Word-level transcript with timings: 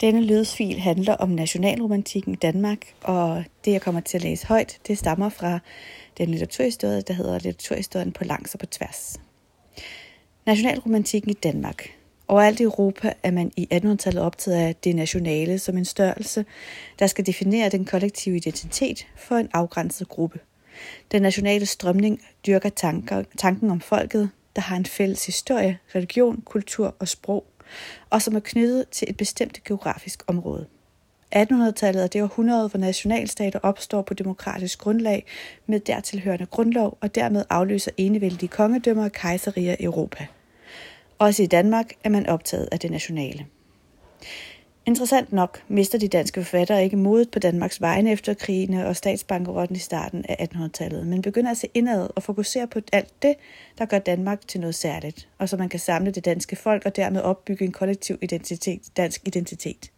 Denne 0.00 0.20
lydsfil 0.20 0.80
handler 0.80 1.14
om 1.14 1.28
nationalromantikken 1.28 2.32
i 2.32 2.36
Danmark, 2.36 2.78
og 3.02 3.44
det, 3.64 3.72
jeg 3.72 3.82
kommer 3.82 4.00
til 4.00 4.18
at 4.18 4.22
læse 4.22 4.46
højt, 4.46 4.78
det 4.86 4.98
stammer 4.98 5.28
fra 5.28 5.58
den 6.18 6.28
litteraturhistorie, 6.28 7.00
der 7.00 7.14
hedder 7.14 7.32
Litteraturhistorien 7.32 8.12
på 8.12 8.24
langs 8.24 8.54
og 8.54 8.60
på 8.60 8.66
tværs. 8.66 9.20
Nationalromantikken 10.46 11.30
i 11.30 11.34
Danmark. 11.34 11.90
Overalt 12.28 12.60
i 12.60 12.62
Europa 12.62 13.12
er 13.22 13.30
man 13.30 13.52
i 13.56 13.68
1800-tallet 13.74 14.22
optaget 14.22 14.56
af 14.56 14.76
det 14.76 14.96
nationale 14.96 15.58
som 15.58 15.76
en 15.76 15.84
størrelse, 15.84 16.44
der 16.98 17.06
skal 17.06 17.26
definere 17.26 17.68
den 17.68 17.84
kollektive 17.84 18.36
identitet 18.36 19.06
for 19.16 19.36
en 19.36 19.48
afgrænset 19.52 20.08
gruppe. 20.08 20.40
Den 21.12 21.22
nationale 21.22 21.66
strømning 21.66 22.20
dyrker 22.46 22.68
tanker, 22.68 23.24
tanken 23.38 23.70
om 23.70 23.80
folket, 23.80 24.30
der 24.56 24.62
har 24.62 24.76
en 24.76 24.86
fælles 24.86 25.26
historie, 25.26 25.78
religion, 25.94 26.42
kultur 26.44 26.96
og 26.98 27.08
sprog, 27.08 27.44
og 28.10 28.22
som 28.22 28.36
er 28.36 28.40
knyttet 28.40 28.88
til 28.88 29.10
et 29.10 29.16
bestemt 29.16 29.64
geografisk 29.64 30.22
område. 30.26 30.66
1800-tallet 31.36 32.02
er 32.02 32.06
det 32.06 32.22
århundrede, 32.22 32.68
hvor 32.68 32.78
nationalstater 32.78 33.58
opstår 33.62 34.02
på 34.02 34.14
demokratisk 34.14 34.78
grundlag 34.78 35.26
med 35.66 35.80
dertilhørende 35.80 36.46
grundlov 36.46 36.98
og 37.00 37.14
dermed 37.14 37.44
afløser 37.50 37.90
enevældige 37.96 38.48
kongedømmer 38.48 39.04
og 39.04 39.12
kejserier 39.12 39.76
i 39.80 39.84
Europa. 39.84 40.26
Også 41.18 41.42
i 41.42 41.46
Danmark 41.46 41.92
er 42.04 42.08
man 42.08 42.26
optaget 42.26 42.68
af 42.72 42.80
det 42.80 42.90
nationale. 42.90 43.46
Interessant 44.88 45.32
nok 45.32 45.62
mister 45.68 45.98
de 45.98 46.08
danske 46.08 46.44
forfattere 46.44 46.84
ikke 46.84 46.96
modet 46.96 47.30
på 47.30 47.38
Danmarks 47.38 47.80
vegne 47.80 48.12
efter 48.12 48.34
krigene 48.34 48.86
og 48.86 48.96
statsbankerotten 48.96 49.76
i 49.76 49.78
starten 49.78 50.24
af 50.28 50.48
1800-tallet, 50.54 51.06
men 51.06 51.22
begynder 51.22 51.50
at 51.50 51.56
se 51.56 51.68
indad 51.74 52.08
og 52.16 52.22
fokusere 52.22 52.66
på 52.66 52.80
alt 52.92 53.22
det, 53.22 53.34
der 53.78 53.84
gør 53.84 53.98
Danmark 53.98 54.48
til 54.48 54.60
noget 54.60 54.74
særligt, 54.74 55.28
og 55.38 55.48
så 55.48 55.56
man 55.56 55.68
kan 55.68 55.80
samle 55.80 56.10
det 56.10 56.24
danske 56.24 56.56
folk 56.56 56.82
og 56.86 56.96
dermed 56.96 57.20
opbygge 57.20 57.64
en 57.64 57.72
kollektiv 57.72 58.18
identitet, 58.22 58.82
dansk 58.96 59.26
identitet. 59.26 59.90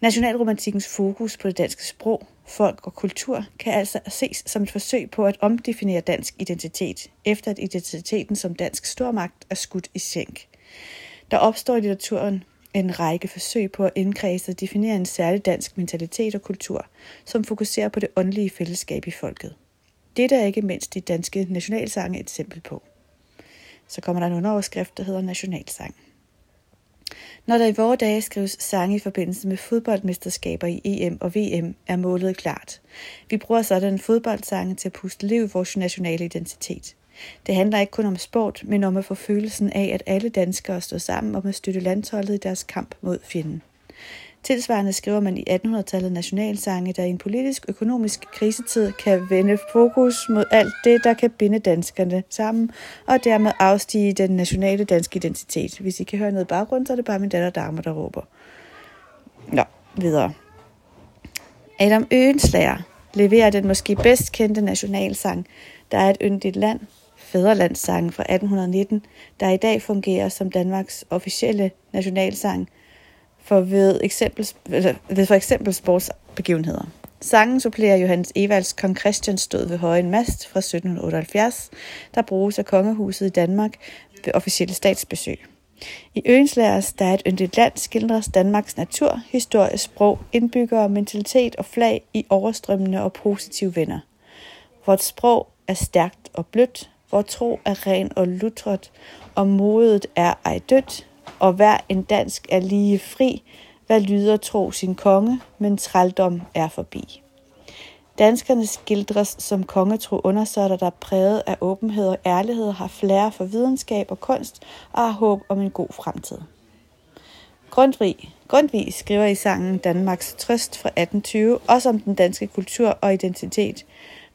Nationalromantikkens 0.00 0.88
fokus 0.88 1.36
på 1.36 1.48
det 1.48 1.58
danske 1.58 1.86
sprog, 1.86 2.26
folk 2.46 2.86
og 2.86 2.94
kultur 2.94 3.44
kan 3.58 3.72
altså 3.72 4.00
ses 4.08 4.42
som 4.46 4.62
et 4.62 4.70
forsøg 4.70 5.10
på 5.10 5.26
at 5.26 5.36
omdefinere 5.40 6.00
dansk 6.00 6.34
identitet, 6.38 7.10
efter 7.24 7.50
at 7.50 7.58
identiteten 7.58 8.36
som 8.36 8.54
dansk 8.54 8.84
stormagt 8.84 9.46
er 9.50 9.54
skudt 9.54 9.88
i 9.94 9.98
sænk. 9.98 10.46
Der 11.30 11.36
opstår 11.36 11.76
i 11.76 11.80
litteraturen 11.80 12.44
en 12.74 13.00
række 13.00 13.28
forsøg 13.28 13.72
på 13.72 13.84
at 13.84 13.92
indkredse 13.94 14.52
og 14.52 14.60
definere 14.60 14.96
en 14.96 15.06
særlig 15.06 15.46
dansk 15.46 15.78
mentalitet 15.78 16.34
og 16.34 16.42
kultur, 16.42 16.86
som 17.24 17.44
fokuserer 17.44 17.88
på 17.88 18.00
det 18.00 18.08
åndelige 18.16 18.50
fællesskab 18.50 19.06
i 19.06 19.10
folket. 19.10 19.54
Dette 20.16 20.36
er 20.36 20.46
ikke 20.46 20.62
mindst 20.62 20.94
de 20.94 21.00
danske 21.00 21.46
nationalsange 21.50 22.18
et 22.18 22.22
eksempel 22.22 22.60
på. 22.60 22.82
Så 23.88 24.00
kommer 24.00 24.20
der 24.20 24.26
en 24.26 24.32
underoverskrift, 24.32 24.96
der 24.96 25.02
hedder 25.04 25.20
nationalsang. 25.20 25.94
Når 27.46 27.58
der 27.58 27.66
i 27.66 27.72
vore 27.72 27.96
dage 27.96 28.22
skrives 28.22 28.56
sange 28.60 28.96
i 28.96 28.98
forbindelse 28.98 29.48
med 29.48 29.56
fodboldmesterskaber 29.56 30.66
i 30.66 30.80
EM 30.84 31.18
og 31.20 31.34
VM, 31.34 31.74
er 31.86 31.96
målet 31.96 32.36
klart. 32.36 32.80
Vi 33.30 33.36
bruger 33.36 33.62
sådan 33.62 33.98
fodboldsange 33.98 34.74
til 34.74 34.88
at 34.88 34.92
puste 34.92 35.26
liv 35.26 35.44
i 35.44 35.48
vores 35.52 35.76
nationale 35.76 36.24
identitet. 36.24 36.96
Det 37.46 37.54
handler 37.54 37.80
ikke 37.80 37.90
kun 37.90 38.06
om 38.06 38.16
sport, 38.16 38.62
men 38.64 38.84
om 38.84 38.96
at 38.96 39.04
få 39.04 39.14
følelsen 39.14 39.72
af, 39.72 39.90
at 39.94 40.02
alle 40.06 40.28
danskere 40.28 40.80
står 40.80 40.98
sammen 40.98 41.34
om 41.34 41.46
at 41.46 41.54
støtte 41.54 41.80
landsholdet 41.80 42.34
i 42.34 42.38
deres 42.38 42.62
kamp 42.62 42.94
mod 43.00 43.18
fjenden. 43.24 43.62
Tilsvarende 44.42 44.92
skriver 44.92 45.20
man 45.20 45.38
i 45.38 45.44
1800-tallet 45.50 46.12
nationalsange, 46.12 46.92
der 46.92 47.04
i 47.04 47.10
en 47.10 47.18
politisk 47.18 47.64
økonomisk 47.68 48.24
krisetid 48.32 48.92
kan 48.92 49.30
vende 49.30 49.58
fokus 49.72 50.28
mod 50.28 50.44
alt 50.50 50.74
det, 50.84 51.04
der 51.04 51.14
kan 51.14 51.30
binde 51.30 51.58
danskerne 51.58 52.22
sammen, 52.30 52.70
og 53.06 53.24
dermed 53.24 53.52
afstige 53.58 54.12
den 54.12 54.30
nationale 54.30 54.84
danske 54.84 55.16
identitet. 55.16 55.78
Hvis 55.78 56.00
I 56.00 56.04
kan 56.04 56.18
høre 56.18 56.32
noget 56.32 56.48
baggrund, 56.48 56.86
så 56.86 56.92
er 56.92 56.96
det 56.96 57.04
bare 57.04 57.18
min 57.18 57.28
datter 57.28 57.50
Dagmar, 57.50 57.82
der 57.82 57.92
råber. 57.92 58.22
Nå, 59.48 59.62
videre. 59.96 60.32
Adam 61.78 62.06
Øenslager 62.10 62.76
leverer 63.14 63.50
den 63.50 63.66
måske 63.66 63.96
bedst 63.96 64.32
kendte 64.32 64.60
nationalsang, 64.60 65.46
der 65.92 65.98
er 65.98 66.10
et 66.10 66.16
yndigt 66.22 66.56
land, 66.56 66.80
Fæderlandssangen 67.34 68.12
fra 68.12 68.22
1819, 68.22 69.04
der 69.40 69.50
i 69.50 69.56
dag 69.56 69.82
fungerer 69.82 70.28
som 70.28 70.50
Danmarks 70.50 71.04
officielle 71.10 71.70
nationalsang 71.92 72.68
for 73.38 73.60
ved, 73.60 74.00
eksempel, 74.02 74.48
ved 75.08 75.26
for 75.26 75.34
eksempel 75.34 75.74
sportsbegivenheder. 75.74 76.88
Sangen 77.20 77.60
supplerer 77.60 77.96
Johannes 77.96 78.32
Evalds 78.34 78.72
Kong 78.72 78.98
Christian 78.98 79.38
stod 79.38 79.68
ved 79.68 79.78
Højen 79.78 80.10
Mast 80.10 80.48
fra 80.48 80.58
1778, 80.58 81.70
der 82.14 82.22
bruges 82.22 82.58
af 82.58 82.64
kongehuset 82.64 83.26
i 83.26 83.30
Danmark 83.30 83.72
ved 84.24 84.34
officielle 84.34 84.74
statsbesøg. 84.74 85.46
I 86.14 86.22
Øenslagers, 86.26 86.92
der 86.92 87.04
er 87.04 87.14
et 87.14 87.22
yndigt 87.26 87.56
land, 87.56 87.72
skildres 87.76 88.28
Danmarks 88.34 88.76
natur, 88.76 89.20
historie, 89.28 89.78
sprog, 89.78 90.18
indbyggere, 90.32 90.88
mentalitet 90.88 91.56
og 91.56 91.64
flag 91.64 92.04
i 92.12 92.26
overstrømmende 92.28 93.02
og 93.02 93.12
positive 93.12 93.76
venner. 93.76 94.00
Vort 94.86 95.02
sprog 95.02 95.48
er 95.68 95.74
stærkt 95.74 96.28
og 96.32 96.46
blødt, 96.46 96.90
hvor 97.14 97.22
tro 97.22 97.60
er 97.64 97.86
ren 97.86 98.10
og 98.16 98.28
lutret, 98.28 98.92
og 99.34 99.48
modet 99.48 100.06
er 100.16 100.34
ej 100.44 100.60
dødt, 100.70 101.06
og 101.38 101.52
hver 101.52 101.78
en 101.88 102.02
dansk 102.02 102.46
er 102.50 102.60
lige 102.60 102.98
fri, 102.98 103.42
hvad 103.86 104.00
lyder 104.00 104.36
tro 104.36 104.70
sin 104.70 104.94
konge, 104.94 105.40
men 105.58 105.76
trældom 105.76 106.42
er 106.54 106.68
forbi. 106.68 107.22
Danskerne 108.18 108.66
skildres 108.66 109.36
som 109.38 109.62
kongetro 109.62 110.20
undersøtter, 110.24 110.76
der 110.76 110.86
er 110.86 110.98
præget 111.00 111.42
af 111.46 111.56
åbenhed 111.60 112.08
og 112.08 112.18
ærlighed, 112.26 112.72
har 112.72 112.88
flere 112.88 113.32
for 113.32 113.44
videnskab 113.44 114.10
og 114.10 114.20
kunst 114.20 114.62
og 114.92 115.02
har 115.02 115.12
håb 115.12 115.42
om 115.48 115.60
en 115.60 115.70
god 115.70 115.88
fremtid. 115.92 116.38
Grundtvig, 117.70 118.34
Grundtvig 118.48 118.94
skriver 118.94 119.26
i 119.26 119.34
sangen 119.34 119.78
Danmarks 119.78 120.34
Trøst 120.38 120.78
fra 120.78 120.88
1820 120.88 121.58
også 121.58 121.88
om 121.88 122.00
den 122.00 122.14
danske 122.14 122.46
kultur 122.46 122.88
og 122.88 123.14
identitet, 123.14 123.84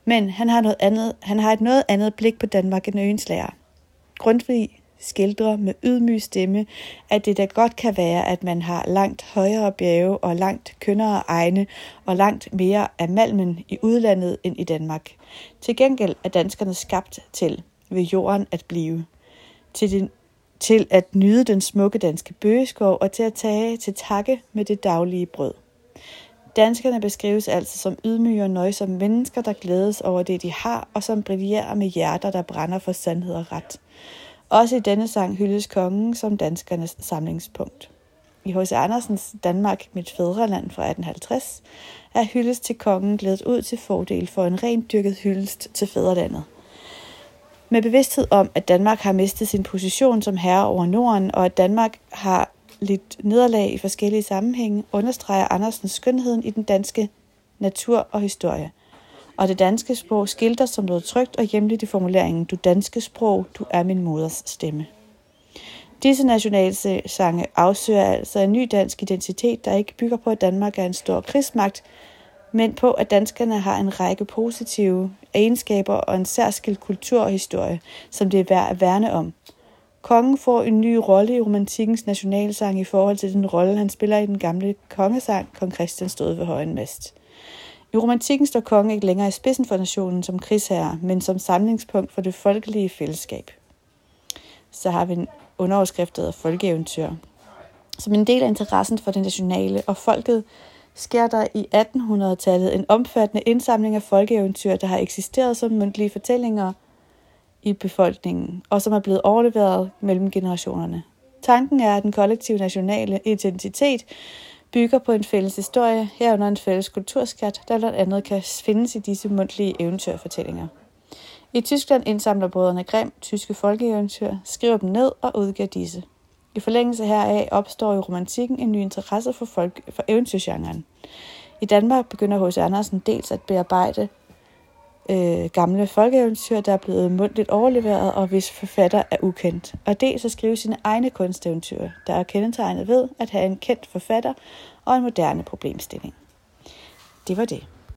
men 0.09 0.29
han 0.29 0.49
har, 0.49 0.61
noget 0.61 0.75
andet, 0.79 1.15
han 1.21 1.39
har 1.39 1.53
et 1.53 1.61
noget 1.61 1.83
andet 1.87 2.13
blik 2.13 2.39
på 2.39 2.45
Danmark 2.45 2.87
end 2.87 2.99
øens 2.99 3.29
lærer. 3.29 3.55
Grundtvig 4.17 4.81
skildrer 4.99 5.57
med 5.57 5.73
ydmyg 5.83 6.21
stemme, 6.21 6.65
at 7.09 7.25
det 7.25 7.37
da 7.37 7.45
godt 7.45 7.75
kan 7.75 7.97
være, 7.97 8.27
at 8.27 8.43
man 8.43 8.61
har 8.61 8.85
langt 8.87 9.23
højere 9.23 9.71
bjerge 9.71 10.17
og 10.17 10.35
langt 10.35 10.75
kønnere 10.79 11.23
egne 11.27 11.67
og 12.05 12.15
langt 12.15 12.53
mere 12.53 12.87
af 12.99 13.09
malmen 13.09 13.59
i 13.69 13.77
udlandet 13.81 14.37
end 14.43 14.55
i 14.59 14.63
Danmark. 14.63 15.09
Til 15.61 15.75
gengæld 15.75 16.15
er 16.23 16.29
danskerne 16.29 16.73
skabt 16.73 17.19
til 17.33 17.63
ved 17.89 18.01
jorden 18.01 18.47
at 18.51 18.65
blive. 18.67 19.05
Til, 19.73 19.91
den, 19.91 20.09
til 20.59 20.87
at 20.89 21.15
nyde 21.15 21.43
den 21.43 21.61
smukke 21.61 21.99
danske 21.99 22.33
bøgeskov 22.33 22.97
og 23.01 23.11
til 23.11 23.23
at 23.23 23.33
tage 23.33 23.77
til 23.77 23.93
takke 23.93 24.41
med 24.53 24.65
det 24.65 24.83
daglige 24.83 25.25
brød. 25.25 25.53
Danskerne 26.55 27.01
beskrives 27.01 27.47
altså 27.47 27.77
som 27.77 27.97
ydmyge 28.05 28.43
og 28.43 28.49
nøjsomme 28.49 28.97
mennesker, 28.97 29.41
der 29.41 29.53
glædes 29.53 30.01
over 30.01 30.23
det, 30.23 30.41
de 30.41 30.51
har, 30.51 30.87
og 30.93 31.03
som 31.03 31.23
brillerer 31.23 31.73
med 31.73 31.87
hjerter, 31.87 32.31
der 32.31 32.41
brænder 32.41 32.79
for 32.79 32.91
sandhed 32.91 33.33
og 33.33 33.51
ret. 33.51 33.79
Også 34.49 34.75
i 34.75 34.79
denne 34.79 35.07
sang 35.07 35.35
hyldes 35.35 35.67
kongen 35.67 36.15
som 36.15 36.37
danskernes 36.37 36.95
samlingspunkt. 36.99 37.89
I 38.45 38.51
H.C. 38.51 38.71
Andersens 38.71 39.35
Danmark, 39.43 39.85
mit 39.93 40.13
fædreland 40.17 40.71
fra 40.71 40.83
1850, 40.83 41.63
er 42.15 42.23
hyldest 42.23 42.63
til 42.63 42.77
kongen 42.77 43.17
glædet 43.17 43.41
ud 43.41 43.61
til 43.61 43.77
fordel 43.77 44.27
for 44.27 44.45
en 44.45 44.63
rent 44.63 44.91
dyrket 44.91 45.17
hyldest 45.17 45.67
til 45.73 45.87
fædrelandet. 45.87 46.43
Med 47.69 47.81
bevidsthed 47.81 48.27
om, 48.31 48.49
at 48.55 48.67
Danmark 48.67 48.99
har 48.99 49.11
mistet 49.11 49.47
sin 49.47 49.63
position 49.63 50.21
som 50.21 50.37
herre 50.37 50.65
over 50.65 50.85
Norden, 50.85 51.35
og 51.35 51.45
at 51.45 51.57
Danmark 51.57 51.99
har 52.11 52.51
lidt 52.79 53.17
nederlag 53.23 53.73
i 53.73 53.77
forskellige 53.77 54.23
sammenhænge, 54.23 54.83
understreger 54.91 55.47
Andersens 55.51 55.91
skønheden 55.91 56.43
i 56.43 56.49
den 56.49 56.63
danske 56.63 57.09
natur 57.59 58.07
og 58.11 58.21
historie. 58.21 58.71
Og 59.37 59.47
det 59.47 59.59
danske 59.59 59.95
sprog 59.95 60.29
skilter 60.29 60.65
som 60.65 60.85
noget 60.85 61.03
trygt 61.03 61.37
og 61.37 61.43
hjemligt 61.43 61.83
i 61.83 61.85
formuleringen, 61.85 62.45
du 62.45 62.55
danske 62.55 63.01
sprog, 63.01 63.45
du 63.53 63.65
er 63.69 63.83
min 63.83 64.03
moders 64.03 64.43
stemme. 64.45 64.85
Disse 66.03 66.27
nationalsange 66.27 67.45
afsøger 67.55 68.05
altså 68.05 68.39
en 68.39 68.51
ny 68.51 68.67
dansk 68.71 69.01
identitet, 69.01 69.65
der 69.65 69.73
ikke 69.73 69.93
bygger 69.97 70.17
på, 70.17 70.29
at 70.29 70.41
Danmark 70.41 70.79
er 70.79 70.85
en 70.85 70.93
stor 70.93 71.21
krigsmagt, 71.21 71.83
men 72.51 72.73
på, 72.73 72.91
at 72.91 73.11
danskerne 73.11 73.59
har 73.59 73.77
en 73.77 73.99
række 73.99 74.25
positive 74.25 75.11
egenskaber 75.33 75.93
og 75.93 76.15
en 76.15 76.25
særskilt 76.25 76.79
kultur 76.79 77.21
og 77.21 77.31
historie, 77.31 77.79
som 78.09 78.29
det 78.29 78.39
er 78.39 78.43
værd 78.49 78.71
at 78.71 78.81
værne 78.81 79.13
om– 79.13 79.33
Kongen 80.09 80.37
får 80.37 80.61
en 80.61 80.81
ny 80.81 80.95
rolle 80.95 81.35
i 81.35 81.41
romantikkens 81.41 82.05
nationalsang 82.05 82.79
i 82.79 82.83
forhold 82.83 83.17
til 83.17 83.33
den 83.33 83.45
rolle, 83.45 83.77
han 83.77 83.89
spiller 83.89 84.17
i 84.17 84.25
den 84.25 84.39
gamle 84.39 84.75
kongesang, 84.89 85.49
Kong 85.59 85.73
Christian 85.73 86.09
stod 86.09 86.33
ved 86.33 86.45
højen 86.45 86.75
mast. 86.75 87.13
I 87.93 87.97
romantikken 87.97 88.47
står 88.47 88.59
kongen 88.59 88.91
ikke 88.91 89.05
længere 89.05 89.27
i 89.27 89.31
spidsen 89.31 89.65
for 89.65 89.77
nationen 89.77 90.23
som 90.23 90.39
krigsherre, 90.39 90.99
men 91.01 91.21
som 91.21 91.39
samlingspunkt 91.39 92.11
for 92.11 92.21
det 92.21 92.33
folkelige 92.33 92.89
fællesskab. 92.89 93.51
Så 94.71 94.89
har 94.89 95.05
vi 95.05 95.13
en 95.13 95.27
underoverskrift 95.57 96.19
af 96.19 96.33
folkeeventyr. 96.33 97.09
Som 97.99 98.13
en 98.13 98.27
del 98.27 98.43
af 98.43 98.47
interessen 98.47 98.97
for 98.97 99.11
det 99.11 99.21
nationale 99.21 99.83
og 99.87 99.97
folket, 99.97 100.43
sker 100.95 101.27
der 101.27 101.47
i 101.53 101.67
1800-tallet 101.75 102.75
en 102.75 102.85
omfattende 102.87 103.43
indsamling 103.45 103.95
af 103.95 104.03
folkeeventyr, 104.03 104.75
der 104.75 104.87
har 104.87 104.97
eksisteret 104.97 105.57
som 105.57 105.71
mundtlige 105.71 106.09
fortællinger– 106.09 106.73
i 107.63 107.73
befolkningen, 107.73 108.63
og 108.69 108.81
som 108.81 108.93
er 108.93 108.99
blevet 108.99 109.21
overleveret 109.21 109.91
mellem 110.01 110.31
generationerne. 110.31 111.03
Tanken 111.41 111.79
er, 111.79 111.97
at 111.97 112.03
den 112.03 112.11
kollektive 112.11 112.57
nationale 112.57 113.19
identitet 113.25 114.05
bygger 114.71 114.99
på 114.99 115.11
en 115.11 115.23
fælles 115.23 115.55
historie, 115.55 116.09
herunder 116.13 116.47
en 116.47 116.57
fælles 116.57 116.89
kulturskat, 116.89 117.61
der 117.67 117.77
blandt 117.77 117.97
andet 117.97 118.23
kan 118.23 118.41
findes 118.41 118.95
i 118.95 118.99
disse 118.99 119.29
mundtlige 119.29 119.75
eventyrfortællinger. 119.79 120.67
I 121.53 121.61
Tyskland 121.61 122.03
indsamler 122.07 122.47
brødrene 122.47 122.83
Grimm 122.83 123.11
tyske 123.21 123.53
folkeeventyr, 123.53 124.35
skriver 124.43 124.77
dem 124.77 124.89
ned 124.89 125.11
og 125.21 125.31
udgiver 125.37 125.67
disse. 125.67 126.03
I 126.55 126.59
forlængelse 126.59 127.05
heraf 127.05 127.47
opstår 127.51 127.93
i 127.93 127.97
romantikken 127.97 128.59
en 128.59 128.71
ny 128.71 128.77
interesse 128.77 129.33
for, 129.33 129.45
folk, 129.45 129.81
for 129.93 130.03
eventyrgenren. 130.07 130.85
I 131.61 131.65
Danmark 131.65 132.09
begynder 132.09 132.47
H.C. 132.47 132.57
Andersen 132.57 133.03
dels 133.05 133.31
at 133.31 133.41
bearbejde 133.41 134.09
øh, 135.09 135.49
gamle 135.53 135.87
folkeeventyr, 135.87 136.61
der 136.61 136.73
er 136.73 136.77
blevet 136.77 137.11
mundtligt 137.11 137.49
overleveret, 137.49 138.13
og 138.13 138.27
hvis 138.27 138.51
forfatter 138.51 139.03
er 139.11 139.17
ukendt. 139.21 139.75
Og 139.85 140.01
dels 140.01 140.25
at 140.25 140.31
skrive 140.31 140.55
sine 140.55 140.77
egne 140.83 141.09
kunsteventyr, 141.09 141.89
der 142.07 142.13
er 142.13 142.23
kendetegnet 142.23 142.87
ved 142.87 143.07
at 143.19 143.29
have 143.29 143.45
en 143.45 143.57
kendt 143.57 143.87
forfatter 143.87 144.33
og 144.85 144.95
en 144.95 145.03
moderne 145.03 145.43
problemstilling. 145.43 146.13
Det 147.27 147.37
var 147.37 147.45
det. 147.45 147.67